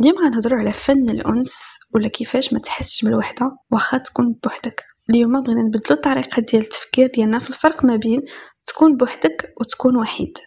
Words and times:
اليوم 0.00 0.18
غنهضروا 0.18 0.58
على 0.58 0.72
فن 0.72 1.10
الأنس 1.10 1.56
ولا 1.94 2.08
كيفاش 2.08 2.52
ما 2.52 2.58
تحسش 2.58 3.04
بالوحدة؟ 3.04 3.56
واخا 3.70 3.98
تكون 3.98 4.34
بوحدك. 4.44 4.84
اليوم 5.10 5.40
بغينا 5.40 5.62
نبدلو 5.62 5.96
الطريقة 5.96 6.42
ديال 6.42 6.62
التفكير 6.62 7.10
ديالنا 7.14 7.38
في 7.38 7.50
الفرق 7.50 7.84
ما 7.84 7.96
بين 7.96 8.22
تكون 8.66 8.96
بوحدك 8.96 9.52
وتكون 9.60 9.96
وحيد. 9.96 10.38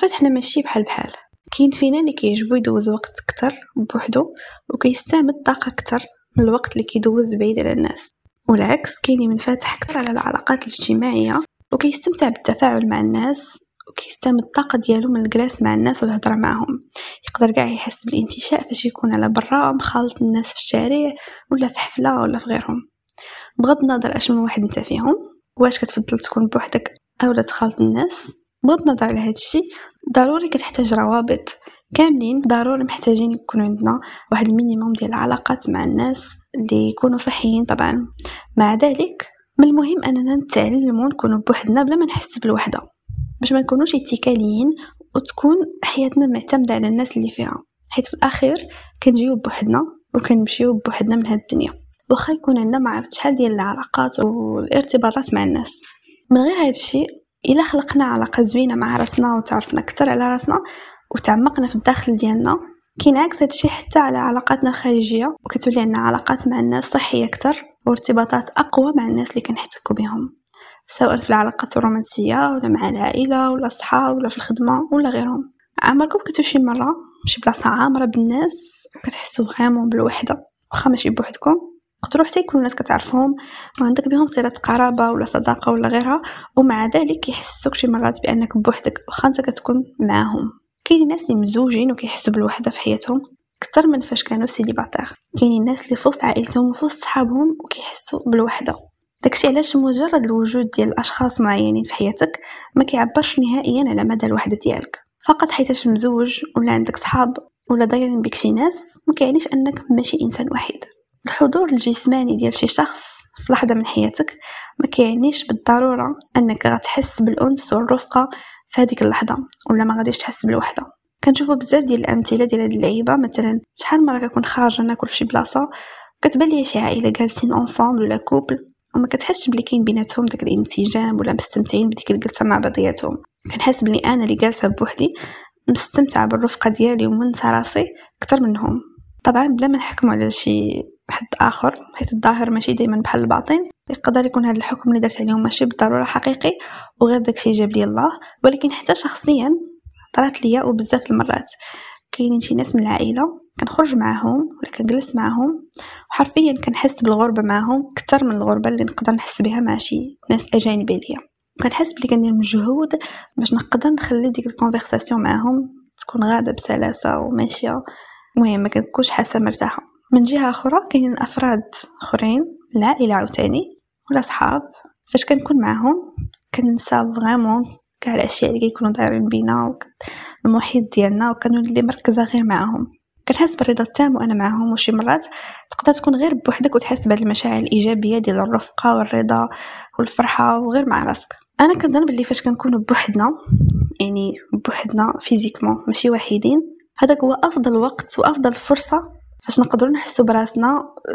فات 0.00 0.12
حنا 0.12 0.28
ماشي 0.28 0.62
بحال 0.62 0.82
بحال. 0.82 1.12
كاين 1.58 1.70
فينا 1.70 2.00
اللي 2.00 2.12
كيعجبو 2.12 2.54
يدوز 2.54 2.88
وقت 2.88 3.12
كتر 3.28 3.52
بوحدو 3.76 4.34
وكيستعمل 4.74 5.32
طاقة 5.46 5.70
كتر 5.70 6.00
من 6.36 6.44
الوقت 6.44 6.72
اللي 6.72 6.84
كيدوز 6.84 7.34
بعيد 7.34 7.58
على 7.58 7.72
الناس. 7.72 8.10
والعكس 8.48 8.98
كاين 9.02 9.18
اللي 9.18 9.28
منفتح 9.28 9.78
كتر 9.78 9.98
على 9.98 10.10
العلاقات 10.10 10.58
الاجتماعية 10.58 11.40
وكيستمتع 11.72 12.28
بالتفاعل 12.28 12.88
مع 12.88 13.00
الناس 13.00 13.58
وكيستعمل 14.00 14.38
الطاقة 14.38 14.78
ديالو 14.78 15.10
من 15.10 15.20
الجلاس 15.20 15.62
مع 15.62 15.74
الناس 15.74 16.02
والهضرة 16.02 16.34
معاهم. 16.34 16.86
يقدر 17.28 17.52
قاع 17.52 17.66
يحس 17.72 18.04
بالانتشاء 18.04 18.62
فاش 18.62 18.84
يكون 18.84 19.14
على 19.14 19.28
برا 19.28 19.72
مخالط 19.72 20.22
الناس 20.22 20.48
في 20.48 20.54
الشارع 20.54 21.14
ولا 21.52 21.68
في 21.68 21.78
حفلة 21.78 22.20
ولا 22.20 22.38
في 22.38 22.46
غيرهم. 22.46 22.88
بغض 23.58 23.78
النظر 23.80 24.16
اش 24.16 24.30
من 24.30 24.38
واحد 24.38 24.62
نتا 24.62 24.80
فيهم 24.80 25.14
واش 25.56 25.78
كتفضل 25.78 26.18
تكون 26.18 26.46
بوحدك 26.46 26.94
اولا 27.24 27.42
تخالط 27.42 27.80
الناس 27.80 28.32
بغض 28.64 28.80
النظر 28.80 29.04
على 29.06 29.20
هادشي 29.20 29.60
ضروري 30.14 30.48
كتحتاج 30.48 30.94
روابط 30.94 31.58
كاملين 31.94 32.40
ضروري 32.46 32.84
محتاجين 32.84 33.32
يكون 33.32 33.60
عندنا 33.60 34.00
واحد 34.32 34.48
ال 34.48 34.53
minimum 34.53 34.92
ديال 34.92 35.10
العلاقات 35.10 35.70
مع 35.70 35.84
الناس 35.84 36.24
اللي 36.56 36.88
يكونوا 36.88 37.18
صحيين 37.18 37.64
طبعا. 37.64 38.08
مع 38.56 38.74
ذلك 38.74 39.26
من 39.58 39.68
المهم 39.68 40.04
أننا 40.04 40.36
نتعلموا 40.36 41.08
نكونوا 41.08 41.38
بوحدنا 41.46 41.82
بلا 41.82 41.96
ما 41.96 42.06
نحس 42.06 42.38
بالوحدة. 42.38 42.80
باش 43.40 43.52
ما 43.52 43.60
نكونوش 43.60 43.94
اتكاليين 43.94 44.70
وتكون 45.14 45.56
حياتنا 45.84 46.26
معتمدة 46.26 46.74
على 46.74 46.88
الناس 46.88 47.16
اللي 47.16 47.30
فيها. 47.30 47.62
حيت 47.90 48.06
في 48.06 48.14
الأخير 48.14 48.68
كنجيو 49.02 49.36
بوحدنا 49.36 49.80
وكنمشيو 50.14 50.80
بوحدنا 50.86 51.16
من 51.16 51.26
هاد 51.26 51.40
الدنيا. 51.40 51.72
واخا 52.10 52.32
يكون 52.32 52.58
عندنا 52.58 52.78
ما 52.78 53.02
شحال 53.12 53.34
ديال 53.34 53.52
العلاقات 53.52 54.20
والارتباطات 54.20 55.34
مع 55.34 55.44
الناس. 55.44 55.80
من 56.30 56.40
غير 56.40 56.56
هذا 56.56 56.68
الشيء 56.68 57.06
إلا 57.48 57.64
خلقنا 57.64 58.04
علاقة 58.04 58.42
زوينة 58.42 58.74
مع 58.74 58.96
راسنا 58.96 59.36
وتعرفنا 59.36 59.80
أكثر 59.80 60.10
على 60.10 60.28
راسنا 60.28 60.58
وتعمقنا 61.14 61.66
في 61.66 61.76
الداخل 61.76 62.16
ديالنا 62.16 62.56
كينعكس 63.00 63.42
هادشي 63.42 63.68
حتى 63.68 63.98
على 63.98 64.18
علاقاتنا 64.18 64.70
الخارجية 64.70 65.36
وكتولي 65.44 65.80
عندنا 65.80 65.98
علاقات 65.98 66.48
مع 66.48 66.60
الناس 66.60 66.84
صحية 66.84 67.24
أكثر 67.24 67.64
وارتباطات 67.86 68.50
أقوى 68.50 68.92
مع 68.96 69.06
الناس 69.06 69.30
اللي 69.30 69.40
كنحتكوا 69.40 69.96
بهم. 69.96 70.39
سواء 70.98 71.20
في 71.20 71.30
العلاقات 71.30 71.76
الرومانسية 71.76 72.36
ولا 72.36 72.68
مع 72.68 72.88
العائلة 72.88 73.50
ولا 73.50 73.66
الصحاب 73.66 74.16
ولا 74.16 74.28
في 74.28 74.36
الخدمة 74.36 74.80
ولا 74.92 75.08
غيرهم. 75.08 75.52
عمركم 75.82 76.18
كنتو 76.26 76.42
شي 76.42 76.58
مرة 76.58 76.94
شي 77.26 77.40
بلاصة 77.40 77.70
عامرة 77.70 78.04
بالناس 78.04 78.86
وكتحسوا 78.96 79.44
vraiment 79.44 79.88
بالوحدة 79.88 80.44
واخا 80.72 80.90
ماشي 80.90 81.10
بوحدكم 81.10 81.54
يقدروا 82.04 82.26
حتى 82.26 82.40
يكونوا 82.40 82.62
ناس 82.64 82.74
كتعرفهم 82.74 83.34
وعندك 83.80 84.08
بهم 84.08 84.26
صلة 84.26 84.52
قرابة 84.62 85.10
ولا 85.10 85.24
صداقة 85.24 85.72
ولا 85.72 85.88
غيرها 85.88 86.20
ومع 86.56 86.86
ذلك 86.86 87.28
يحسوك 87.28 87.74
شي 87.74 87.86
مرات 87.86 88.18
بأنك 88.22 88.58
بوحدك 88.58 88.98
واخا 89.08 89.28
أنت 89.28 89.40
كتكون 89.40 89.84
معاهم. 90.00 90.50
كاين 90.84 91.08
ناس 91.08 91.22
اللي 91.22 91.40
مزوجين 91.40 91.92
وكيحسوا 91.92 92.32
بالوحدة 92.32 92.70
في 92.70 92.80
حياتهم 92.80 93.22
أكثر 93.62 93.86
من 93.86 94.00
فاش 94.00 94.22
كانوا 94.22 94.46
célibataires. 94.46 95.12
كاين 95.40 95.60
الناس 95.60 95.84
اللي 95.84 95.96
فوسط 95.96 96.24
عائلتهم 96.24 96.68
وفوسط 96.70 97.02
صحابهم 97.02 97.56
وكيحسوا 97.64 98.20
بالوحدة. 98.26 98.89
داكشي 99.22 99.46
علاش 99.46 99.76
مجرد 99.76 100.24
الوجود 100.24 100.70
ديال 100.70 100.98
أشخاص 100.98 101.40
معينين 101.40 101.84
في 101.84 101.94
حياتك 101.94 102.40
ما 102.76 102.84
كيعبرش 102.84 103.38
نهائيا 103.38 103.84
على 103.88 104.04
مدى 104.04 104.26
الوحدة 104.26 104.58
ديالك. 104.62 105.00
فقط 105.26 105.50
حيتاش 105.50 105.86
مزوج 105.86 106.40
ولا 106.56 106.72
عندك 106.72 106.96
صحاب 106.96 107.34
ولا 107.70 107.84
دايرين 107.84 108.22
بك 108.22 108.34
شي 108.34 108.52
ناس 108.52 108.98
ما 109.06 109.14
كيعنيش 109.14 109.48
أنك 109.54 109.90
ماشي 109.90 110.18
إنسان 110.22 110.46
وحيد 110.52 110.84
الحضور 111.26 111.68
الجسماني 111.68 112.36
ديال 112.36 112.54
شي 112.54 112.66
شخص 112.66 113.02
في 113.34 113.52
لحظة 113.52 113.74
من 113.74 113.86
حياتك 113.86 114.38
ما 114.78 114.86
كيعنيش 114.86 115.46
بالضرورة 115.46 116.14
أنك 116.36 116.66
غتحس 116.66 117.22
بالأنس 117.22 117.72
والرفقة 117.72 118.28
في 118.68 118.80
هذيك 118.80 119.02
اللحظة 119.02 119.36
ولا 119.70 119.84
ما 119.84 119.98
غاديش 119.98 120.18
تحس 120.18 120.46
بالوحدة. 120.46 120.86
كنشوفوا 121.24 121.54
بزاف 121.54 121.84
ديال 121.84 122.00
الأمثلة 122.00 122.44
ديال 122.44 122.60
هاد 122.60 122.72
اللعيبة 122.72 123.16
مثلا 123.16 123.60
شحال 123.74 124.06
مرة 124.06 124.18
كنكون 124.18 124.44
خارجة 124.44 124.82
ناكل 124.82 125.08
في 125.08 125.16
شي 125.16 125.24
بلاصة 125.24 125.68
كتبان 126.22 126.48
لي 126.48 126.64
شي 126.64 126.78
عائلة 126.78 127.10
جالسين 127.10 127.52
ensemble 127.52 128.02
ولا 128.02 128.16
couple 128.16 128.69
وما 128.96 129.06
كتحسش 129.06 129.50
بلي 129.50 129.62
كاين 129.62 129.82
بيناتهم 129.82 130.26
داك 130.26 130.42
الانسجام 130.42 131.16
ولا 131.20 131.32
مستمتعين 131.32 131.88
بديك 131.88 132.10
الجلسة 132.10 132.44
مع 132.44 132.58
بعضياتهم 132.58 133.16
كنحس 133.52 133.84
بلي 133.84 133.98
أنا 133.98 134.24
اللي 134.24 134.34
جالسة 134.34 134.68
بوحدي 134.68 135.08
مستمتعة 135.68 136.26
بالرفقة 136.26 136.70
ديالي 136.70 137.06
ومنسة 137.06 137.48
راسي 137.48 137.84
أكثر 138.22 138.42
منهم. 138.42 138.80
طبعا 139.24 139.46
بلا 139.46 139.68
ما 139.68 139.76
نحكموا 139.76 140.12
على 140.12 140.30
شي 140.30 140.82
حد 141.10 141.26
آخر 141.40 141.74
حيت 141.94 142.12
الظاهر 142.12 142.50
ماشي 142.50 142.72
دائما 142.72 143.00
بحال 143.00 143.20
الباطن 143.20 143.58
يقدر 143.90 144.26
يكون 144.26 144.46
هذا 144.46 144.56
الحكم 144.56 144.90
اللي 144.90 145.00
درت 145.00 145.20
عليهم 145.20 145.42
ماشي 145.42 145.64
بالضرورة 145.64 146.04
حقيقي 146.04 146.50
وغير 147.00 147.20
داكشي 147.20 147.52
جاب 147.52 147.72
لي 147.72 147.84
الله. 147.84 148.10
ولكن 148.44 148.72
حتى 148.72 148.94
شخصيا 148.94 149.50
طرات 150.12 150.42
ليا 150.42 150.62
وبزاف 150.62 151.10
المرات. 151.10 151.50
كاينين 152.20 152.40
شي 152.40 152.54
ناس 152.54 152.76
من 152.76 152.82
العائلة 152.82 153.40
كنخرج 153.60 153.94
معاهم 153.94 154.38
ولا 154.40 154.70
كنجلس 154.78 155.16
معاهم 155.16 155.68
وحرفيا 156.10 156.54
كنحس 156.64 157.02
بالغربة 157.02 157.42
معاهم 157.42 157.82
أكثر 157.92 158.24
من 158.24 158.36
الغربة 158.36 158.70
اللي 158.70 158.84
نقدر 158.84 159.12
نحس 159.12 159.42
بها 159.42 159.60
مع 159.60 159.78
شي 159.78 160.18
ناس 160.30 160.46
أجانب 160.54 160.90
ليا 160.90 161.18
كنحس 161.62 161.92
بلي 161.92 162.08
كندير 162.08 162.32
مجهود 162.32 162.88
باش 163.36 163.54
نقدر 163.54 163.90
نخلي 163.90 164.30
ديك 164.30 164.46
ال 164.46 164.52
conversation 164.52 165.22
معاهم 165.22 165.80
تكون 165.96 166.24
غادة 166.24 166.52
بسلاسة 166.52 167.18
وماشية. 167.18 167.82
المهم 168.36 168.60
ما 168.60 168.68
كنكونش 168.68 169.10
حاسة 169.10 169.38
مرتاحة. 169.38 169.82
من 170.12 170.22
جهة 170.22 170.50
أخرى 170.50 170.78
كاينين 170.90 171.18
أفراد 171.18 171.62
آخرين 172.02 172.44
العائلة 172.76 173.14
عاوتاني 173.14 173.62
ولا 174.10 174.20
صحاب. 174.20 174.62
فاش 175.12 175.24
كنكون 175.24 175.60
معاهم 175.60 175.96
كنسى 176.54 177.12
vraiment 177.16 177.64
كاع 178.00 178.14
الاشياء 178.14 178.50
اللي 178.50 178.60
كيكونوا 178.60 178.92
دايرين 178.92 179.24
بينا 179.24 179.78
المحيط 180.46 180.94
ديالنا 180.94 181.30
وكنولي 181.30 181.82
مركزة 181.82 182.24
غير 182.24 182.44
معاهم. 182.44 182.90
كنحس 183.28 183.54
بالرضا 183.54 183.84
التام 183.84 184.16
وأنا 184.16 184.34
معاهم 184.34 184.72
وشي 184.72 184.92
مرات 184.92 185.26
تقدر 185.70 185.92
تكون 185.92 186.16
غير 186.16 186.34
بوحدك 186.34 186.74
وتحس 186.74 187.08
بهاد 187.08 187.20
المشاعر 187.22 187.58
الإيجابية 187.58 188.18
ديال 188.18 188.38
الرفقة 188.38 188.96
والرضا 188.96 189.48
والفرحة 189.98 190.58
وغير 190.58 190.88
مع 190.88 191.04
راسك. 191.04 191.34
أنا 191.60 191.74
كنظن 191.74 192.04
بلي 192.04 192.24
فاش 192.24 192.42
كنكونوا 192.42 192.80
بوحدنا 192.88 193.30
يعني 194.00 194.32
بوحدنا 194.64 195.14
physiquement 195.20 195.76
ماشي 195.86 196.10
وحيدين 196.10 196.60
هذاك 196.98 197.24
هو 197.24 197.32
أفضل 197.32 197.76
وقت 197.76 198.18
وأفضل 198.18 198.52
فرصة 198.52 199.00
فاش 199.44 199.60
نقدروا 199.60 199.90
نحسوا 199.90 200.24
براسنا 200.24 200.68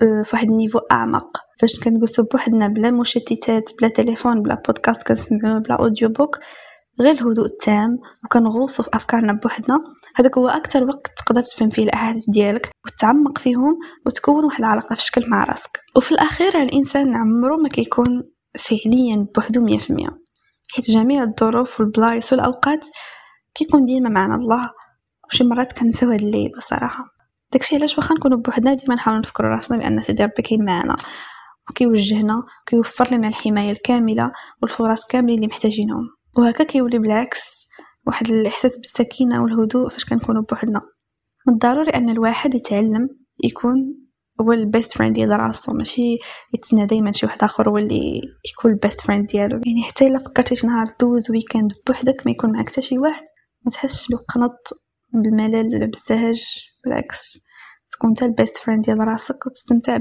آه، 0.03 0.23
في 0.23 0.29
واحد 0.35 0.49
ال 0.49 0.54
niveau 0.54 0.79
أعمق. 0.91 1.37
فاش 1.61 1.79
كنجلسوا 1.79 2.25
بوحدنا 2.31 2.67
بلا 2.67 2.91
مشتتات 2.91 3.69
بلا 3.79 3.89
تليفون 3.89 4.41
بلا 4.41 4.61
بودكاست 4.67 5.03
كنسمعوه 5.03 5.59
بلا 5.59 5.75
audiobook 5.75 6.39
غير 7.01 7.11
الهدوء 7.11 7.45
التام 7.45 7.99
وكنغوصوا 8.25 8.85
في 8.85 8.89
أفكارنا 8.93 9.33
بوحدنا. 9.33 9.79
هذاك 10.15 10.37
هو 10.37 10.47
أكثر 10.47 10.83
وقت 10.83 11.07
تقدر 11.17 11.41
تفهم 11.41 11.69
فيه 11.69 11.83
الأحاسيس 11.83 12.29
ديالك 12.29 12.69
وتعمق 12.85 13.37
فيهم 13.37 13.79
وتكون 14.05 14.45
واحد 14.45 14.59
العلاقة 14.59 14.95
في 14.95 15.01
شكل 15.01 15.29
مع 15.29 15.43
راسك. 15.43 15.79
وفي 15.95 16.11
الأخير 16.11 16.61
الإنسان 16.61 17.15
عمره 17.15 17.55
ما 17.55 17.69
كيكون 17.69 18.23
فعليا 18.57 19.27
بوحدو 19.35 19.61
مية 19.61 19.77
في 19.77 19.89
المية 19.89 20.09
حيت 20.75 20.91
جميع 20.91 21.23
الظروف 21.23 21.79
والبلايص 21.79 22.33
والأوقات 22.33 22.85
كيكون 23.55 23.81
ديما 23.81 24.09
معنا 24.09 24.35
الله. 24.35 24.71
وشي 25.31 25.43
مرات 25.43 25.79
كنساو 25.79 26.09
هاد 26.09 26.21
اللي 26.21 26.51
بصراحة. 26.57 27.05
داكشي 27.53 27.75
علاش 27.75 27.97
واخا 27.97 28.15
نكونوا 28.15 28.37
بوحدنا 28.37 28.73
ديما 28.73 28.95
نحاولوا 28.95 29.21
نفكروا 29.21 29.49
راسنا 29.49 29.77
بأن 29.77 30.01
سيدي 30.01 30.23
ربي 30.23 30.41
كاين 30.41 30.65
معنا 30.65 30.95
وكيوجهنا 31.69 32.43
وكيوفر 32.61 33.13
لنا 33.15 33.27
الحماية 33.27 33.71
الكاملة 33.71 34.31
والفرص 34.61 35.05
كاملين 35.05 35.35
اللي 35.35 35.47
محتاجينهم. 35.47 36.14
وهكا 36.37 36.63
كيولي 36.63 36.99
بالعكس 36.99 37.65
واحد 38.07 38.27
الإحساس 38.27 38.77
بالسكينة 38.77 39.43
والهدوء 39.43 39.89
فاش 39.89 40.05
كنكونوا 40.05 40.41
بوحدنا. 40.41 40.81
من 41.47 41.53
الضروري 41.53 41.89
أن 41.89 42.09
الواحد 42.09 42.55
يتعلم 42.55 43.09
يكون 43.43 43.75
هو 44.41 44.51
ال 44.51 44.61
best 44.61 44.97
friend 44.97 45.15
ديال 45.15 45.39
راسو. 45.39 45.73
ماشي 45.73 46.17
يتسنى 46.53 46.85
دائما 46.85 47.11
شي 47.11 47.25
واحد 47.25 47.43
آخر 47.43 47.69
هو 47.69 47.77
اللي 47.77 48.21
يكون 48.51 48.71
ال 48.71 48.77
best 48.77 49.01
friend 49.01 49.25
ديالو. 49.27 49.57
يعني 49.65 49.83
حتى 49.83 50.07
إلا 50.07 50.17
فكرتي 50.17 50.55
شي 50.55 50.67
نهار 50.67 50.87
دوز 50.99 51.31
weekend 51.31 51.71
بوحدك 51.87 52.21
ما 52.25 52.31
يكون 52.31 52.51
معك 52.51 52.69
حتى 52.69 52.81
شي 52.81 52.97
واحد 52.97 53.23
ما 53.65 53.71
تحسش 53.71 54.07
بالقنط 54.07 54.69
بالملل 55.13 55.75
ولا 55.75 55.85
بالزهق. 55.85 56.43
بالعكس 56.83 57.39
تكون 57.89 58.09
انت 58.09 58.23
ال 58.23 58.30
best 58.30 58.57
friend 58.57 58.85
ديال 58.85 59.07
راسك 59.07 59.47
وتستمتع 59.47 59.97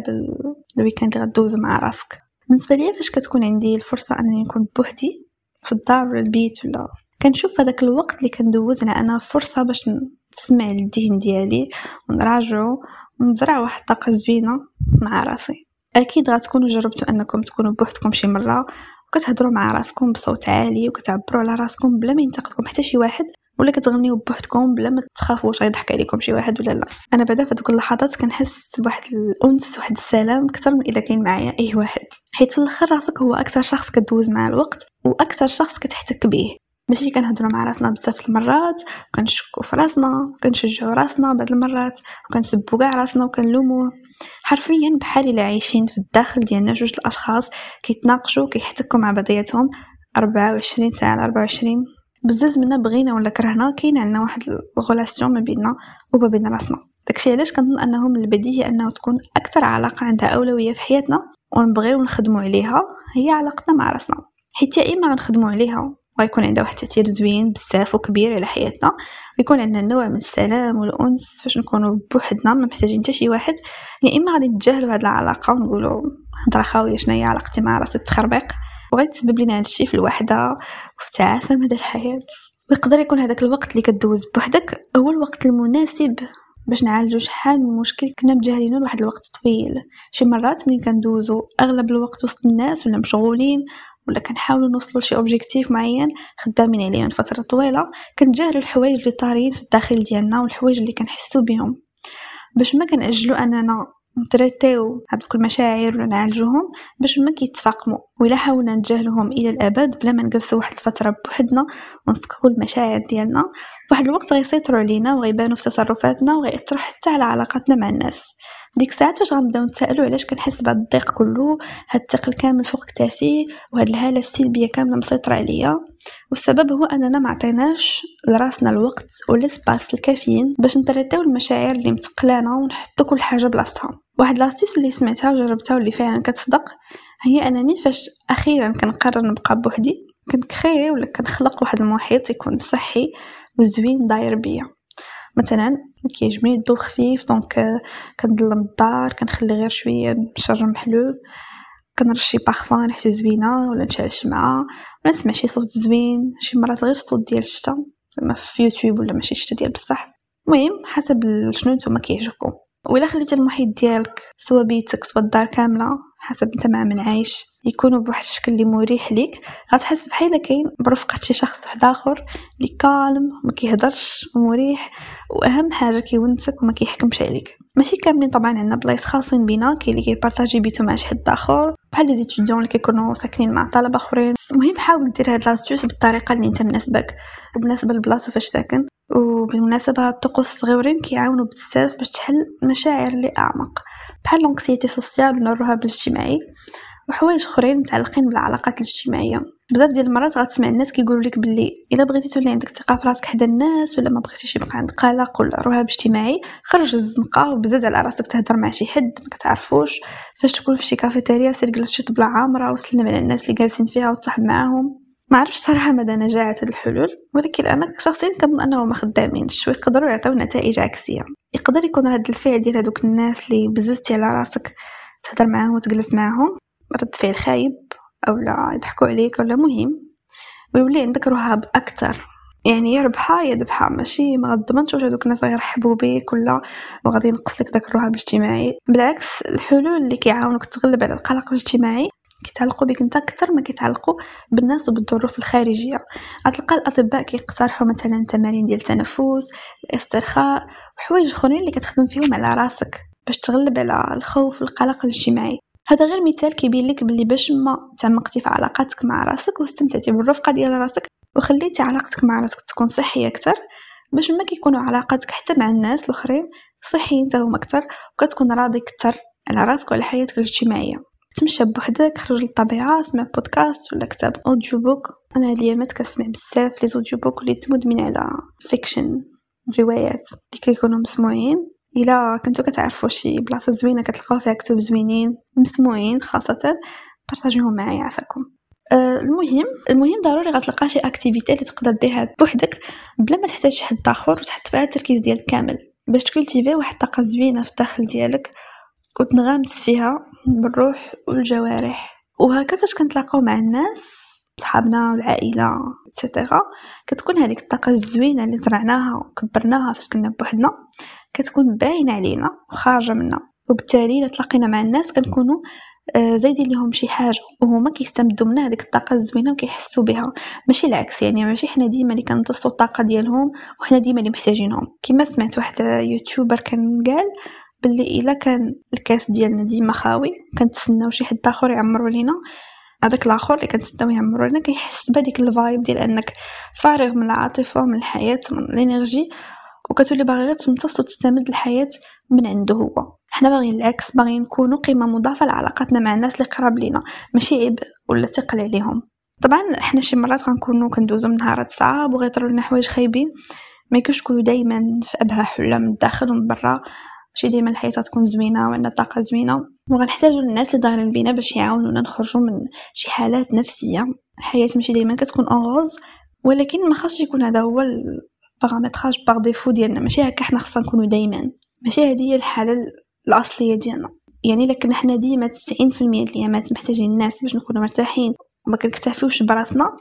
بال 0.76 0.84
week-end 0.84 1.16
اللي 1.16 1.26
غدوزو 1.26 1.58
مع 1.58 1.78
راسك. 1.78 2.18
بالنسبة 2.48 2.76
ليا 2.76 2.92
فاش 2.92 3.10
كتكون 3.10 3.44
عندي 3.44 3.74
الفرصة 3.74 4.18
أنني 4.18 4.42
نكون 4.42 4.66
بوحدي 4.76 5.23
في 5.64 5.72
الدار 5.72 6.08
ولا 6.08 6.20
البيت 6.20 6.64
ولا. 6.64 6.86
كنشوف 7.22 7.60
هذاك 7.60 7.82
الوقت 7.82 8.18
اللي 8.18 8.28
كندوز 8.28 8.82
أنا 8.82 8.92
أنا 8.92 9.18
فرصة 9.18 9.62
باش 9.62 9.90
نسمع 10.32 10.64
للذهن 10.64 11.18
ديالي 11.18 11.68
ونراجعو 12.08 12.82
ونزرع 13.20 13.60
واحد 13.60 13.80
الطاقة 13.80 14.12
زوينة 14.12 14.60
مع 15.02 15.22
راسي. 15.22 15.66
أكيد 15.96 16.30
غتكونوا 16.30 16.68
جربتوا 16.68 17.10
أنكم 17.10 17.40
تكونوا 17.40 17.72
بوحدكم 17.72 18.12
شي 18.12 18.26
مرة 18.26 18.66
وكتهضروا 19.08 19.52
مع 19.52 19.72
راسكم 19.72 20.12
بصوت 20.12 20.48
عالي 20.48 20.88
وكتعبروا 20.88 21.40
على 21.40 21.54
راسكم 21.54 21.98
بلا 22.02 22.12
ما 22.12 22.22
ينتقدكم 22.22 22.66
حتى 22.66 22.82
شي 22.82 22.98
واحد 22.98 23.24
ولا 23.58 23.70
كتغنيو 23.70 24.16
بوحدكم 24.16 24.74
بلا 24.74 24.90
ما 24.90 25.02
تخافوا 25.14 25.48
واش 25.48 25.62
غيضحك 25.62 25.92
عليكم 25.92 26.20
شي 26.20 26.32
واحد 26.32 26.60
ولا 26.60 26.72
لا. 26.72 26.86
أنا 27.14 27.24
بعدا 27.24 27.44
في 27.44 27.54
هذوك 27.54 27.70
اللحظات 27.70 28.16
كنحس 28.16 28.70
بواحد 28.78 29.02
الأنس 29.12 29.78
واحد 29.78 29.96
السلام 29.96 30.44
أكثر 30.44 30.70
من 30.70 30.80
اذا 30.80 31.00
كاين 31.00 31.22
معايا 31.22 31.54
أي 31.60 31.72
واحد. 31.74 32.06
حيت 32.34 32.52
في 32.52 32.58
الآخر 32.58 32.92
راسك 32.92 33.22
هو 33.22 33.34
أكثر 33.34 33.62
شخص 33.62 33.90
كدوز 33.90 34.30
مع 34.30 34.48
الوقت 34.48 34.86
وأكثر 35.04 35.46
شخص 35.46 35.78
كتحتك 35.78 36.26
به 36.26 36.56
ماشي 36.88 37.10
كنهضروا 37.10 37.50
مع 37.52 37.64
راسنا 37.64 37.90
بزاف 37.90 38.28
المرات 38.28 38.82
وكنشكو 39.08 39.62
في 39.62 39.76
راسنا 39.76 40.08
وكنشجعوا 40.34 40.94
راسنا 40.94 41.32
بعض 41.32 41.52
المرات 41.52 42.00
وكنسبوا 42.30 42.78
كاع 42.78 42.90
راسنا 42.90 43.24
وكنلوموه. 43.24 43.90
حرفيا 44.42 44.98
بحال 45.00 45.28
إلا 45.28 45.42
عايشين 45.42 45.86
في 45.86 45.98
الداخل 45.98 46.40
ديالنا 46.40 46.72
جوج 46.72 46.92
الأشخاص 46.98 47.48
كيتناقشوا 47.82 48.48
كيحتكوا 48.48 49.00
مع 49.00 49.12
بعضياتهم 49.12 49.70
24 50.16 50.90
ساعة 50.90 51.10
على 51.10 51.24
24 51.24 51.84
بزاف 52.24 52.58
منا 52.58 52.76
بغينا 52.76 53.14
ولا 53.14 53.30
كرهنا 53.30 53.74
كاين 53.76 53.98
عندنا 53.98 54.20
واحد 54.20 54.42
الغولاسيون 54.78 55.32
ما 55.32 55.40
بيننا 55.40 55.74
وما 56.14 56.28
بين 56.28 56.46
راسنا. 56.46 56.78
داكشي 57.06 57.32
علاش 57.32 57.52
كنظن 57.52 57.78
انه 57.80 58.08
من 58.08 58.16
البديهي 58.16 58.68
انه 58.68 58.90
تكون 58.90 59.18
أكثر 59.36 59.64
علاقة 59.64 60.04
عندها 60.06 60.28
أولوية 60.28 60.72
في 60.72 60.80
حياتنا 60.80 61.18
ونبغيو 61.56 62.02
نخدموا 62.02 62.40
عليها 62.40 62.82
هي 63.16 63.30
علاقتنا 63.30 63.74
مع 63.74 63.92
راسنا. 63.92 64.33
حيت 64.56 64.76
يا 64.76 64.94
إما 64.94 65.08
غنخدموا 65.08 65.50
عليها 65.50 65.96
ويكون 66.18 66.44
عندها 66.44 66.62
واحد 66.62 66.74
التأثير 66.74 67.04
زوين 67.04 67.52
بزاف 67.52 67.94
وكبير 67.94 68.34
على 68.34 68.46
حياتنا 68.46 68.90
ويكون 69.38 69.60
عندنا 69.60 69.82
نوع 69.82 70.08
من 70.08 70.16
السلام 70.16 70.76
والأنس 70.76 71.40
فاش 71.42 71.58
نكونوا 71.58 71.96
بوحدنا 72.12 72.54
ما 72.54 72.66
محتاجين 72.66 73.00
حتى 73.02 73.12
شي 73.12 73.28
واحد 73.28 73.54
يا 74.02 74.16
إما 74.16 74.32
غادي 74.32 74.48
نتجاهلوا 74.48 74.94
هاد 74.94 75.00
العلاقة 75.00 75.52
ونقولوا 75.52 76.00
هضره 76.46 76.62
خاوية 76.62 76.96
شنو 76.96 77.14
هي 77.14 77.24
علاقتي 77.24 77.60
مع 77.60 77.78
راسي 77.78 77.98
تخربيق 77.98 78.46
وغيتسبب 78.92 79.38
لينا 79.38 79.58
هادشي 79.58 79.86
في 79.86 79.94
الوحدة 79.94 80.56
وفي 81.00 81.12
تعاسة 81.12 81.56
مدى 81.56 81.74
الحياة. 81.74 82.20
ويقدر 82.70 82.98
يكون 82.98 83.18
هذاك 83.18 83.42
الوقت 83.42 83.70
اللي 83.70 83.82
كدوز 83.82 84.24
بوحدك 84.34 84.82
هو 84.96 85.10
الوقت 85.10 85.46
المناسب. 85.46 86.14
باش 86.66 86.82
نعالجو 86.82 87.18
شحال 87.18 87.60
من 87.60 87.76
مشكل 87.80 88.10
كنا 88.18 88.34
مجاهلينه 88.34 88.78
لواحد 88.78 89.00
الوقت 89.00 89.30
طويل. 89.42 89.74
شي 90.12 90.24
مرات 90.24 90.68
ملي 90.68 90.84
كندوزو 90.84 91.42
أغلب 91.60 91.90
الوقت 91.90 92.24
وسط 92.24 92.46
الناس 92.46 92.86
ولا 92.86 92.98
مشغولين 92.98 93.64
ولا 94.08 94.20
كنحاولوا 94.20 94.68
نوصلوا 94.68 95.02
لشي 95.02 95.16
objectif 95.16 95.70
معين 95.70 96.08
خدامين 96.38 96.82
عليه 96.82 97.02
من 97.02 97.08
فتره 97.08 97.42
طويلة 97.42 97.82
كنتجاهلوا 98.18 98.56
الحوايج 98.58 98.98
اللي 98.98 99.10
طارين 99.10 99.52
في 99.52 99.62
الداخل 99.62 99.98
ديالنا 99.98 100.42
والحوايج 100.42 100.80
اللي 100.80 100.92
كنحسوا 100.92 101.42
بهم 101.42 101.82
باش 102.56 102.74
ما 102.74 102.86
كنأجلوا 102.86 103.44
أننا 103.44 103.86
نتريتيو 104.18 105.04
هادوك 105.12 105.34
المشاعر 105.34 105.96
ولا 105.96 106.06
نعالجوهم 106.06 106.68
باش 107.00 107.18
ما 107.18 107.32
كيتفاقموا. 107.32 107.98
وإلا 108.20 108.36
حاولنا 108.36 108.76
نتجاهلوهم 108.76 109.32
إلى 109.32 109.50
الأبد 109.50 109.98
بلا 109.98 110.12
ما 110.12 110.22
نجلسوا 110.22 110.58
واحد 110.58 110.72
الفترة 110.72 111.16
بوحدنا 111.24 111.66
ونفككوا 112.08 112.50
المشاعر 112.50 113.02
ديالنا. 113.10 113.44
فواحد 113.90 114.04
الوقت 114.04 114.32
غيسيطروا 114.32 114.80
علينا 114.80 115.14
وغيبانوا 115.14 115.56
في 115.56 115.62
تصرفاتنا 115.62 116.34
وغيأثروا 116.34 116.80
حتى 116.80 117.10
على 117.10 117.24
علاقاتنا 117.24 117.76
مع 117.76 117.88
الناس. 117.88 118.24
ديك 118.76 118.88
الساعات 118.88 119.20
واش 119.20 119.32
غنبداو 119.32 119.64
نتسائلوا 119.64 120.04
علاش 120.04 120.24
كنحس 120.24 120.62
بهاد 120.62 120.76
الضيق 120.76 121.10
كله 121.10 121.58
هاد 121.90 122.00
الثقل 122.00 122.32
كامل 122.32 122.64
فوق 122.64 122.84
كتافي 122.84 123.44
وهاد 123.72 123.88
الحالة 123.88 124.18
السلبية 124.18 124.68
كاملة 124.68 124.96
مسيطرة 124.96 125.34
عليا. 125.34 125.76
والسبب 126.30 126.72
هو 126.72 126.84
أننا 126.84 127.18
ما 127.18 127.30
عطيناش 127.30 128.02
لراسنا 128.28 128.70
الوقت 128.70 129.10
وال 129.28 129.45
espace 129.45 129.94
الكافيين 129.94 130.54
باش 130.58 130.78
نتريتيو 130.78 131.22
المشاعر 131.22 131.72
اللي 131.72 131.92
متقلانا 131.92 132.56
ونحطو 132.56 133.04
كل 133.04 133.20
حاجة 133.20 133.46
بلاصتها. 133.46 134.03
واحد 134.18 134.38
l'astuce 134.38 134.78
اللي 134.78 134.90
سمعتها 134.90 135.30
وجربتها 135.30 135.74
واللي 135.74 135.90
فعلا 135.90 136.22
كتصدق 136.22 136.64
هي 137.26 137.48
أنني 137.48 137.76
فاش 137.76 138.10
أخيرا 138.30 138.72
كنقرر 138.72 139.30
نبقى 139.30 139.60
بوحدي 139.60 140.06
كنكري 140.30 140.90
ولا 140.90 141.06
كنخلق 141.06 141.62
واحد 141.62 141.80
المحيط 141.80 142.30
يكون 142.30 142.58
صحي 142.58 143.12
وزوين 143.58 144.06
داير 144.06 144.34
بيا. 144.34 144.64
مثلا 145.36 145.76
كيعجبني 146.18 146.54
الضو 146.54 146.76
خفيف 146.76 147.24
donc 147.28 147.66
كنظلم 148.20 148.60
الدار 148.60 149.12
كنخلي 149.12 149.54
غير 149.54 149.68
شوية 149.68 150.14
شرجم 150.36 150.66
محلول. 150.66 151.20
كنرش 151.98 152.22
شي 152.22 152.38
بارفان 152.38 152.86
ريحتو 152.86 153.10
زوينة 153.10 153.70
ولا 153.70 153.84
نشعل 153.84 154.12
شمعه 154.12 154.66
ولا 155.04 155.14
نسمع 155.14 155.32
شي 155.32 155.46
صوت 155.46 155.68
زوين 155.70 156.32
شي 156.40 156.58
مرات 156.58 156.84
غير 156.84 156.92
الصوت 156.92 157.28
ديال 157.28 157.38
الشتا 157.38 157.74
زعما 158.18 158.34
في 158.34 158.62
يوتيوب 158.62 158.98
ولا 158.98 159.12
ماشي 159.12 159.32
الشتا 159.32 159.56
ديال 159.56 159.70
بصح. 159.70 160.08
المهم 160.48 160.84
حسب 160.84 161.20
شنو 161.50 161.74
نتوما 161.74 161.98
كيعجبكم. 161.98 162.52
ولا 162.90 163.06
خليتي 163.06 163.34
المحيط 163.34 163.68
ديالك 163.80 164.22
سوا 164.36 164.62
بيتك 164.62 165.04
سوا 165.04 165.22
الدار 165.22 165.46
كاملة 165.46 165.98
حسب 166.18 166.46
أنت 166.46 166.66
مع 166.66 166.84
من 166.84 167.00
عايش. 167.00 167.44
يكونوا 167.66 168.00
بواحد 168.00 168.22
الشكل 168.22 168.52
اللي 168.52 168.64
مريح 168.64 169.12
ليك. 169.12 169.40
غتحس 169.74 170.08
بحال 170.08 170.42
كاين 170.42 170.64
برفقة 170.80 171.16
شي 171.22 171.34
شخص 171.34 171.64
واحد 171.66 171.84
آخر 171.84 172.24
اللي 172.60 172.76
calme 172.78 173.28
ما 173.44 173.52
كيهضرش 173.52 174.28
ومريح 174.36 174.90
وأهم 175.30 175.72
حاجة 175.72 176.00
كيونسك 176.00 176.62
وما 176.62 176.72
كيحكمش 176.72 177.22
عليك. 177.22 177.58
ماشي 177.76 177.96
كاملين 177.96 178.30
طبعا 178.30 178.58
عندنا 178.58 178.76
بلايص 178.76 179.04
خاصين 179.04 179.46
بينا 179.46 179.74
كاين 179.74 179.94
اللي 179.94 180.04
كيبارطاجي 180.04 180.60
بيتو 180.60 180.84
مع 180.84 180.94
شي 180.94 181.06
حد 181.06 181.28
آخر. 181.28 181.74
بحال 181.92 182.06
les 182.06 182.16
étudiants 182.16 182.58
اللي 182.58 182.68
كيكونوا 182.68 183.14
ساكنين 183.14 183.52
مع 183.52 183.68
طلبة 183.72 183.96
أخرين. 183.96 184.34
المهم 184.52 184.78
حاول 184.78 185.10
دير 185.10 185.34
هاد 185.34 185.48
l'astuce 185.48 185.86
بالطريقة 185.86 186.32
اللي 186.32 186.46
أنت 186.46 186.62
مناسبك. 186.62 187.16
وبالنسبة 187.56 187.94
للبلاصة 187.94 188.32
فاش 188.32 188.44
ساكن. 188.44 188.86
وبالمناسبة 189.10 190.08
الطقوس 190.08 190.52
الصغيورين 190.54 190.98
كيعاونوا 191.00 191.46
بزاف 191.46 191.96
باش 191.96 192.10
تحل 192.10 192.34
مشاعر 192.62 193.08
اللي 193.08 193.32
أعمق 193.38 193.82
بحال 194.24 194.42
l'anxiété 194.42 194.88
sociale 194.88 195.36
ولا 195.36 195.52
الرهاب 195.52 195.78
الاجتماعي 195.78 196.38
وحوايج 197.08 197.42
أخرين 197.42 197.78
متعلقين 197.78 198.24
بالعلاقات 198.28 198.80
الاجتماعية. 198.80 199.42
بزاف 199.72 199.90
ديال 199.90 200.06
المرات 200.06 200.38
غتسمع 200.38 200.68
الناس 200.68 200.92
كيقولوا 200.92 201.22
لك 201.22 201.38
باللي 201.38 201.70
إلا 201.92 202.04
بغيتي 202.04 202.28
تولي 202.28 202.50
عندك 202.50 202.68
ثقة 202.68 202.96
في 202.96 203.08
راسك 203.08 203.24
حدا 203.24 203.44
الناس 203.44 203.98
ولا 203.98 204.10
ما 204.10 204.20
بغيتيش 204.20 204.56
يبقى 204.56 204.68
عندك 204.74 204.94
قلق 204.94 205.40
ولا 205.40 205.56
رهاب 205.60 205.84
اجتماعي 205.88 206.40
خرج 206.64 206.94
الزنقة 206.94 207.50
وبزز 207.50 207.84
على 207.84 208.00
راسك 208.00 208.26
تهضر 208.26 208.56
مع 208.56 208.70
شي 208.70 208.86
حد 208.86 209.02
ما 209.02 209.28
كتعرفوش 209.30 210.00
فاش 210.40 210.52
تكون 210.52 210.74
في 210.76 210.84
شي 210.84 210.96
كافيتيريا 210.96 211.52
سير 211.52 211.70
جلس 211.70 211.90
شي 211.90 212.02
طبلة 212.02 212.24
عامرة 212.24 212.72
وسلم 212.72 213.08
على 213.08 213.18
الناس 213.18 213.42
اللي 213.42 213.54
جالسين 213.54 213.86
فيها 213.86 214.10
وتصاحب 214.10 214.42
معاهم. 214.42 215.03
ما 215.30 215.38
عرفش 215.38 215.56
صراحة 215.56 215.92
مدى 215.92 216.16
نجاعة 216.16 216.54
هاد 216.62 216.68
الحلول 216.68 217.08
ولكن 217.34 217.66
أنا 217.66 217.90
شخصيا 217.98 218.28
كنظن 218.40 218.60
أنهم 218.60 218.88
ما 218.88 218.94
خدامينش 218.94 219.68
ويقدروا 219.68 220.10
يعطيو 220.10 220.32
نتائج 220.32 220.78
عكسية. 220.78 221.22
يقدر 221.54 221.84
يكون 221.84 222.14
رد 222.14 222.28
الفعل 222.28 222.60
ديال 222.60 222.76
هادوك 222.76 223.04
الناس 223.04 223.50
اللي 223.50 223.68
بززتي 223.68 224.14
على 224.14 224.38
راسك 224.38 224.74
تهضر 225.22 225.50
معاهم 225.50 225.74
وتجلس 225.74 226.14
معاهم 226.14 226.56
رد 227.02 227.14
فعل 227.14 227.34
خايب 227.34 227.72
أو 228.28 228.36
لا 228.36 228.70
يضحكوا 228.74 229.06
عليك 229.06 229.38
ولا 229.38 229.56
مهم. 229.56 229.98
ويولي 230.74 231.00
عندك 231.00 231.28
رهاب 231.28 231.64
أكثر 231.74 232.16
يعني 232.66 232.94
يا 232.94 233.02
ربحة 233.02 233.42
يا 233.42 233.54
ذبحة 233.54 233.88
ماشي 233.90 234.36
ما 234.36 234.48
غضمنش 234.48 234.94
واش 234.94 235.04
هادوك 235.04 235.24
الناس 235.26 235.44
غيرحبوا 235.44 235.94
بك 235.94 236.32
ولا 236.32 236.60
وغادي 237.06 237.28
ينقص 237.28 237.60
لك 237.60 237.70
داك 237.72 237.88
الرهاب 237.88 238.14
الاجتماعي. 238.14 238.78
بالعكس 238.88 239.42
الحلول 239.42 240.02
اللي 240.02 240.16
كيعاونوك 240.16 240.64
تغلب 240.64 241.02
على 241.04 241.14
القلق 241.14 241.48
الاجتماعي 241.52 242.08
كيتعلقوا 242.44 242.86
بك 242.86 243.00
انت 243.02 243.16
أكثر 243.16 243.52
ما 243.52 243.62
كيتعلقوا 243.62 244.14
بالناس 244.50 244.88
وبالظروف 244.88 245.38
الخارجية. 245.38 245.96
غتلقى 246.48 246.74
الأطباء 246.74 247.22
كيقترحوا 247.22 247.86
مثلا 247.86 248.24
تمارين 248.28 248.64
ديال 248.64 248.78
التنفس 248.78 249.48
الاسترخاء 249.84 250.66
وحوايج 250.98 251.32
أخرين 251.32 251.60
اللي 251.60 251.70
كتخدم 251.70 252.06
فيهم 252.06 252.34
على 252.34 252.62
راسك 252.62 253.00
باش 253.26 253.38
تغلب 253.38 253.78
على 253.78 254.16
الخوف 254.16 254.62
والقلق 254.62 255.04
الاجتماعي. 255.04 255.58
هذا 255.88 256.04
غير 256.04 256.18
مثال 256.28 256.54
كيبين 256.54 256.86
لك 256.86 257.04
باللي 257.04 257.24
باش 257.24 257.50
ما 257.50 257.76
تعمقتي 257.98 258.40
في 258.40 258.48
علاقاتك 258.48 259.04
مع 259.04 259.24
راسك 259.24 259.60
واستمتعتي 259.60 260.12
بالرفقة 260.12 260.52
ديال 260.52 260.72
راسك 260.72 261.06
وخليتي 261.36 261.82
علاقتك 261.82 262.24
مع 262.24 262.40
راسك 262.40 262.60
تكون 262.60 262.88
صحية 262.88 263.26
أكثر 263.26 263.54
باش 264.12 264.30
ما 264.30 264.44
كيكونوا 264.44 264.80
علاقاتك 264.80 265.30
حتى 265.30 265.54
مع 265.58 265.70
الناس 265.70 266.04
الأخرين 266.04 266.50
صحيين 266.92 267.28
حتى 267.28 267.38
هما 267.38 267.56
أكثر 267.56 267.86
وكتكون 268.12 268.52
راضي 268.52 268.78
أكثر 268.78 269.20
على 269.50 269.64
راسك 269.64 269.90
وعلى 269.90 270.02
حياتك 270.02 270.38
الاجتماعية. 270.38 271.13
تمشى 271.34 271.64
بوحدك 271.64 272.18
خرج 272.18 272.42
للطبيعة 272.42 273.02
سمع 273.02 273.26
بودكاست 273.34 273.92
ولا 273.92 274.06
كتاب 274.06 274.32
audiobook 274.46 275.08
أنا 275.36 275.50
هاد 275.50 275.58
الايامات 275.58 275.92
كنسمع 275.92 276.26
بزاف 276.26 276.82
les 276.82 276.88
audiobooks 276.94 277.42
اللي 277.42 277.58
مدمن 277.68 278.00
على 278.00 278.28
fiction 278.60 279.20
روايات 279.78 280.20
اللي 280.32 280.60
كيكونوا 280.62 280.98
مسموعين. 280.98 281.56
إلا 281.96 282.40
كنتو 282.44 282.62
كتعرفوا 282.62 283.08
شي 283.08 283.40
بلاصة 283.40 283.72
زوينة 283.72 284.02
كتلقاو 284.02 284.38
فيها 284.38 284.54
كتب 284.54 284.80
زوينين 284.80 285.36
مسموعين 285.56 286.20
خاصة 286.20 286.78
بارطاجيوهم 287.28 287.74
معايا 287.76 288.02
عفاكم. 288.02 288.40
أه 288.92 289.18
المهم 289.18 289.64
المهم 289.90 290.20
ضروري 290.24 290.50
غتلقى 290.50 290.88
شي 290.88 290.98
activité 290.98 291.52
اللي 291.52 291.64
تقدر 291.64 291.90
ديرها 291.90 292.34
بوحدك 292.38 292.80
بلا 293.18 293.36
ما 293.36 293.46
تحتاج 293.46 293.72
شي 293.72 293.84
حد 293.84 294.08
آخر 294.08 294.32
وتحط 294.32 294.68
فيها 294.68 294.82
التركيز 294.82 295.20
ديالك 295.20 295.44
كامل. 295.44 295.78
باش 296.08 296.24
تكولتيفي 296.24 296.74
واحد 296.74 296.92
الطاقة 296.92 297.22
زوينة 297.22 297.62
في 297.62 297.70
الداخل 297.70 298.04
ديالك 298.04 298.50
وتنغمس 299.20 299.72
فيها 299.72 300.26
بالروح 300.46 301.14
والجوارح. 301.28 302.26
وهكا 302.40 302.76
فاش 302.76 302.94
كنتلاقاو 302.94 303.40
مع 303.40 303.58
الناس 303.58 304.12
صحابنا 304.60 305.12
والعائلة 305.12 305.70
اتسيتيرا 306.06 306.60
كتكون 307.06 307.38
هذيك 307.38 307.62
الطاقة 307.62 307.90
الزوينة 307.90 308.44
اللي 308.44 308.56
زرعناها 308.56 309.16
وكبرناها 309.16 309.92
فاش 309.92 310.08
كنا 310.08 310.32
بوحدنا 310.38 310.68
كتكون 311.34 311.76
باينة 311.76 312.12
علينا 312.12 312.48
وخارجة 312.72 313.12
منا. 313.12 313.40
وبالتالي 313.70 314.18
إلا 314.18 314.28
تلاقينا 314.28 314.66
مع 314.66 314.80
الناس 314.80 315.12
كنكونوا 315.12 315.60
آه، 316.16 316.36
زايدين 316.36 316.66
ليهم 316.66 316.92
شي 316.92 317.08
حاجة 317.08 317.40
وهما 317.62 317.90
كيستمدوا 317.90 318.46
منها 318.46 318.66
هذيك 318.66 318.82
الطاقة 318.82 319.14
الزوينة 319.14 319.52
وكيحسوا 319.52 320.04
بها. 320.04 320.32
ماشي 320.68 320.86
العكس 320.86 321.22
يعني 321.22 321.44
ماشي 321.44 321.68
حنا 321.68 321.86
ديما 321.86 322.12
اللي 322.12 322.22
كنتصلوا 322.22 322.72
الطاقة 322.72 323.04
ديالهم 323.04 323.50
وحنا 323.80 323.98
ديما 323.98 324.18
اللي 324.18 324.30
محتاجينهم. 324.30 324.86
كما 325.02 325.24
سمعت 325.24 325.58
واحد 325.58 325.80
يوتيوبر 325.80 326.60
كان 326.60 327.02
قال 327.06 327.24
باللي 327.84 328.18
إلا 328.18 328.32
كان 328.32 328.74
الكاس 328.94 329.30
ديالنا 329.30 329.64
ديما 329.64 329.92
خاوي 329.92 330.28
كنتسناو 330.58 331.10
شي 331.10 331.24
حد 331.24 331.38
آخر 331.46 331.70
يعمرو 331.70 332.06
لينا 332.06 332.32
هذاك 333.04 333.26
الآخر 333.26 333.54
اللي 333.54 333.66
كنتسناو 333.66 334.10
يعمرو 334.10 334.46
لنا 334.46 334.60
كيحس 334.60 335.10
بهذيك 335.10 335.40
ال 335.40 335.48
vibe 335.48 335.82
ديال 335.82 335.98
أنك 335.98 336.32
فارغ 336.82 337.14
من 337.14 337.22
العاطفة 337.22 337.84
من 337.84 337.94
الحياة 337.94 338.40
من 338.50 338.58
ال 338.58 338.68
energy 338.68 339.28
وكتولي 339.90 340.24
باغي 340.24 340.44
غير 340.44 340.54
تمتص 340.54 341.00
وتستمد 341.00 341.48
الحياة 341.48 341.88
من 342.30 342.46
عنده 342.46 342.74
هو. 342.74 343.16
حنا 343.30 343.48
باغيين 343.48 343.74
العكس 343.74 344.10
باغيين 344.10 344.42
نكونوا 344.42 344.78
قيمه 344.78 345.06
مضافة 345.06 345.46
لعلاقاتنا 345.46 346.00
مع 346.00 346.14
الناس 346.14 346.34
اللي 346.34 346.44
قراب 346.44 346.78
لينا 346.78 347.02
ماشي 347.34 347.54
عيب 347.54 347.78
ولا 348.08 348.26
ثقل 348.26 348.60
عليهم. 348.60 349.02
طبعا 349.42 349.62
حنا 349.80 350.00
شي 350.00 350.16
مرات 350.16 350.48
غنكونوا 350.48 350.88
كندوزو 350.88 351.28
من 351.28 351.36
نهارات 351.36 351.70
صعاب 351.70 352.14
وغيطروا 352.14 352.48
لنا 352.48 352.62
حوايج 352.62 352.86
خايبين 352.86 353.28
ما 353.90 353.98
يكونش 353.98 354.22
دائما 354.30 354.80
في 355.02 355.16
ابها 355.20 355.42
حلة 355.42 355.78
من 355.78 355.88
الداخل 355.88 356.30
ومن 356.30 356.46
برا. 356.46 356.82
ماشي 357.34 357.48
ديما 357.48 357.70
الحياة 357.70 357.90
تكون 357.90 358.26
زوينة 358.26 358.68
وعندنا 358.68 358.88
طاقة 358.88 359.20
زوينة 359.20 359.66
وغنحتاجو 359.90 360.38
الناس 360.38 360.74
اللي 360.74 360.80
دايرين 360.80 361.10
بينا 361.10 361.32
باش 361.32 361.56
يعاونونا 361.56 362.00
نخرجوا 362.00 362.40
من 362.40 362.52
شي 362.92 363.10
حالات 363.10 363.54
نفسية. 363.54 364.04
الحياة 364.38 364.68
ماشي 364.76 364.92
ديما 364.92 365.14
كتكون 365.14 365.48
en 365.48 365.64
rose 365.64 365.96
ولكن 366.44 366.88
ما 366.88 366.94
خاصش 366.94 367.20
يكون 367.20 367.42
هذا 367.42 367.60
هو 367.60 367.80
ال 367.80 367.91
paramétrage 367.91 369.14
par 369.26 369.38
défaut 369.38 369.70
ديالنا. 369.70 370.00
ماشي 370.00 370.22
هكا 370.22 370.44
حنا 370.44 370.58
خصنا 370.58 370.82
نكونوا 370.82 371.06
دايما. 371.06 371.42
ماشي 371.82 372.10
هذه 372.10 372.22
هي 372.22 372.36
الحالة 372.36 372.76
الأصلية 373.28 373.74
ديالنا. 373.74 374.08
يعني 374.44 374.66
لكن 374.66 374.94
حنا 374.94 375.16
ديما 375.16 375.48
90% 375.48 375.52
ديال 376.00 376.28
الأيامات 376.28 376.72
محتاجين 376.72 377.10
الناس 377.10 377.42
باش 377.42 377.56
نكونوا 377.56 377.82
مرتاحين. 377.82 378.34
وما 378.66 378.76
كنكتفيوش 378.76 379.42
براسنا. 379.42 379.96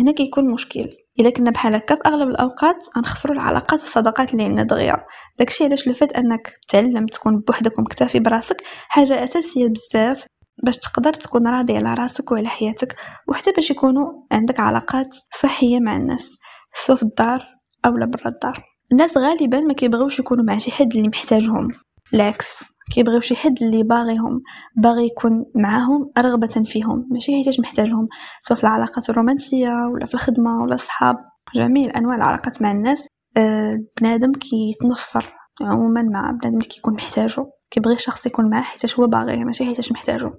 هنا 0.00 0.12
كيكون 0.12 0.52
مشكل. 0.52 0.88
الا 1.20 1.30
كنا 1.30 1.50
بحال 1.50 1.74
هكا 1.74 1.94
في 1.94 2.00
أغلب 2.06 2.28
الأوقات 2.28 2.76
غنخسروا 2.96 3.34
العلاقات 3.34 3.80
والصداقات 3.80 4.32
اللي 4.32 4.44
عندنا 4.44 4.62
دغيا. 4.62 4.96
داكشي 5.38 5.64
علاش 5.64 5.86
لو 5.86 5.92
فات 5.92 6.12
أنك 6.12 6.52
تعلم 6.68 7.06
تكون 7.06 7.40
بوحدك 7.40 7.78
ومكتفي 7.78 8.20
براسك 8.20 8.62
حاجة 8.88 9.24
أساسية 9.24 9.68
بزاف 9.68 10.26
باش 10.64 10.76
تقدر 10.76 11.12
تكون 11.12 11.46
راضي 11.46 11.76
على 11.76 11.94
راسك 11.98 12.32
وعلى 12.32 12.48
حياتك 12.48 12.96
وحتى 13.28 13.52
باش 13.52 13.70
يكونوا 13.70 14.12
عندك 14.32 14.60
علاقات 14.60 15.16
صحية 15.42 15.80
مع 15.80 15.96
الناس 15.96 16.36
سواء 16.74 16.96
في 16.96 17.02
الدار 17.02 17.46
أو 17.86 17.90
برا 17.92 18.28
الدار. 18.28 18.62
الناس 18.92 19.16
غالبا 19.18 19.60
ما 19.60 19.74
كيبغيوش 19.74 20.18
يكونوا 20.18 20.44
مع 20.44 20.58
شي 20.58 20.70
حد 20.70 20.96
اللي 20.96 21.08
محتاجهم. 21.08 21.66
العكس 22.14 22.46
كيبغيو 22.92 23.20
شي 23.20 23.36
حد 23.36 23.62
اللي 23.62 23.82
باغيهم 23.82 24.42
باغي 24.76 25.06
يكون 25.06 25.44
معاهم 25.56 26.10
رغبة 26.18 26.46
فيهم 26.46 27.08
ماشي 27.10 27.32
حيتاش 27.32 27.60
محتاجهم 27.60 28.08
سواء 28.40 28.58
في 28.58 28.64
العلاقات 28.64 29.10
الرومانسية 29.10 29.70
ولا 29.94 30.06
في 30.06 30.14
الخدمة 30.14 30.62
ولا 30.62 30.74
الصحاب. 30.74 31.16
جميع 31.54 31.98
أنواع 31.98 32.16
العلاقات 32.16 32.62
مع 32.62 32.72
الناس 32.72 33.08
آه 33.36 33.78
بنادم 34.00 34.32
كيتنفر 34.32 35.34
عموما 35.62 36.02
مع 36.02 36.30
بنادم 36.30 36.56
اللي 36.56 36.68
كيكون 36.68 36.94
محتاجو. 36.94 37.46
كيبغي 37.70 37.98
شخص 37.98 38.26
يكون 38.26 38.50
معاه 38.50 38.62
حيتاش 38.62 38.98
هو 38.98 39.06
باغيه 39.06 39.44
ماشي 39.44 39.64
حيتاش 39.64 39.92
محتاجو. 39.92 40.30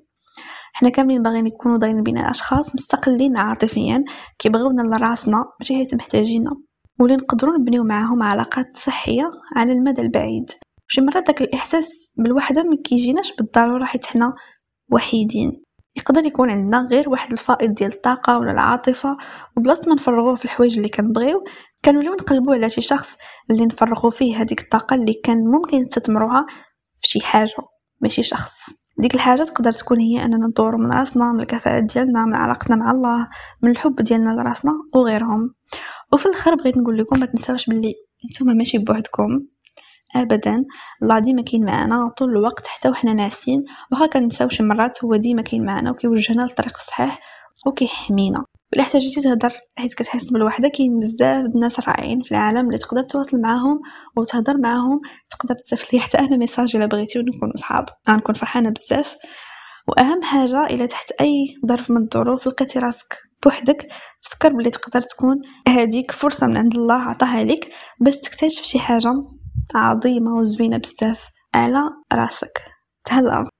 حنا 0.74 0.90
كاملين 0.90 1.24
باغيين 1.24 1.48
يكونوا 1.48 1.78
دايرين 1.78 2.04
بينا 2.04 2.30
أشخاص 2.30 2.76
مستقلين 2.76 3.38
عاطفيا 3.38 4.04
كيبغيونا 4.40 4.82
لراسنا 4.82 5.44
ماشي 5.60 5.76
حيت 5.76 5.96
محتاجيننا 5.96 6.52
واللي 7.00 7.16
نقدروا 7.16 7.58
نبنيو 7.58 7.84
معاهم 7.84 8.24
علاقات 8.24 8.78
صحية 8.78 9.24
على 9.56 9.72
المدى 9.72 10.02
البعيد. 10.02 10.52
شي 10.88 11.02
مرات 11.02 11.28
داك 11.28 11.42
الإحساس 11.42 12.12
بالوحدة 12.16 12.64
ما 12.64 12.78
كيجيناش 12.86 13.36
بالضرورة 13.36 13.86
حيت 13.86 14.06
حنا 14.06 14.34
وحيدين. 14.92 15.52
يقدر 15.96 16.26
يكون 16.26 16.50
عندنا 16.50 16.88
غير 16.92 17.10
واحد 17.10 17.32
الفائض 17.32 17.74
ديال 17.74 17.94
الطاقة 17.94 18.38
ولا 18.38 18.52
العاطفة 18.52 19.18
وبلاصة 19.58 19.90
ما 19.90 19.96
نفرغوه 19.96 20.36
في 20.36 20.46
الحوايج 20.46 20.78
اللي 20.78 20.90
كنبغيو. 20.90 21.44
كنوليو 21.86 22.14
نقلبوا 22.14 22.54
على 22.56 22.70
شي 22.70 22.82
شخص 22.82 23.16
اللي 23.52 23.66
نفرغوا 23.66 24.12
فيه 24.12 24.42
هذيك 24.42 24.62
الطاقة 24.62 24.96
اللي 24.96 25.14
كان 25.14 25.38
ممكن 25.38 25.78
نستثمروها 25.82 26.46
في 27.02 27.08
شي 27.08 27.20
حاجة 27.20 27.54
ماشي 28.02 28.24
شخص. 28.24 28.54
ديك 29.00 29.16
الحاجة 29.16 29.44
تقدر 29.44 29.72
تكون 29.72 30.00
هي 30.00 30.26
أننا 30.26 30.48
نطوروا 30.48 30.80
من 30.80 30.92
راسنا 30.92 31.32
من 31.32 31.42
الكفاءات 31.42 31.84
ديالنا 31.84 32.26
من 32.26 32.36
علاقتنا 32.36 32.76
مع 32.76 32.92
الله 32.92 33.30
من 33.62 33.72
الحب 33.72 33.96
ديالنا 33.96 34.30
لراسنا 34.30 34.72
وغيرهم. 34.96 35.54
وفي 36.14 36.26
الآخر 36.26 36.56
بغيت 36.56 36.78
نقول 36.78 36.98
لكم 36.98 37.20
ما 37.20 37.26
تنساوش 37.26 37.66
باللي 37.66 37.94
نتوما 38.32 38.54
ماشي 38.54 38.78
بوحدكم. 38.78 39.48
ابدا. 40.16 40.66
الله 41.04 41.20
ديما 41.20 41.42
كاين 41.42 41.66
معنا 41.66 42.10
طول 42.18 42.30
الوقت 42.30 42.68
حتى 42.68 42.90
وحنا 42.90 43.14
ناعسين 43.14 43.64
واخا 43.92 44.06
كنساو 44.06 44.50
شي 44.50 44.64
مرات 44.64 45.04
هو 45.04 45.16
ديما 45.16 45.42
كاين 45.42 45.66
معنا 45.66 45.92
وكيوجهنا 45.92 46.42
للطريق 46.42 46.78
الصحيح 46.78 47.20
وكيحمينا. 47.68 48.46
الا 48.74 48.84
احتاجتي 48.84 49.22
تهضر 49.22 49.54
حيت 49.78 49.94
كتحس 49.94 50.32
بالوحدة 50.32 50.68
كاين 50.68 51.00
بزاف 51.00 51.46
الناس 51.56 51.80
رائعين 51.80 52.22
في 52.22 52.32
العالم 52.32 52.68
اللي 52.68 52.78
تقدر 52.78 53.04
تواصل 53.04 53.42
معاهم 53.42 53.82
وتهضر 54.18 54.58
معاهم. 54.58 55.02
تقدر 55.30 55.56
تصيفط 55.56 55.94
لي 55.94 56.00
حتى 56.00 56.20
أنا 56.20 56.38
ميساج 56.38 56.76
إلا 56.76 56.86
بغيتي 56.86 57.20
ونكونوا 57.20 57.58
صحاب. 57.58 57.86
غنكون 58.10 58.36
فرحانة 58.36 58.70
بزاف. 58.70 59.16
وأهم 59.88 60.24
حاجة 60.24 60.66
إلا 60.66 60.86
تحت 60.86 61.12
أي 61.12 61.56
ظرف 61.66 61.92
من 61.92 61.98
الظروف 61.98 62.48
لقيتي 62.48 62.80
راسك 62.80 63.18
بوحدك 63.44 63.88
تفكر 64.22 64.54
بلي 64.54 64.70
تقدر 64.70 65.02
تكون 65.02 65.42
هذيك 65.68 66.12
فرصة 66.12 66.48
من 66.48 66.58
عند 66.58 66.76
الله 66.76 66.96
عطاها 66.96 67.44
لك 67.44 67.70
باش 68.00 68.18
تكتشف 68.18 68.64
شي 68.64 68.80
حاجة 68.80 69.14
عظيمة 69.76 70.36
وزوينة 70.36 70.78
بزاف. 70.78 71.28
على 71.56 71.90
راسك. 72.14 72.62
تهلا 73.06 73.57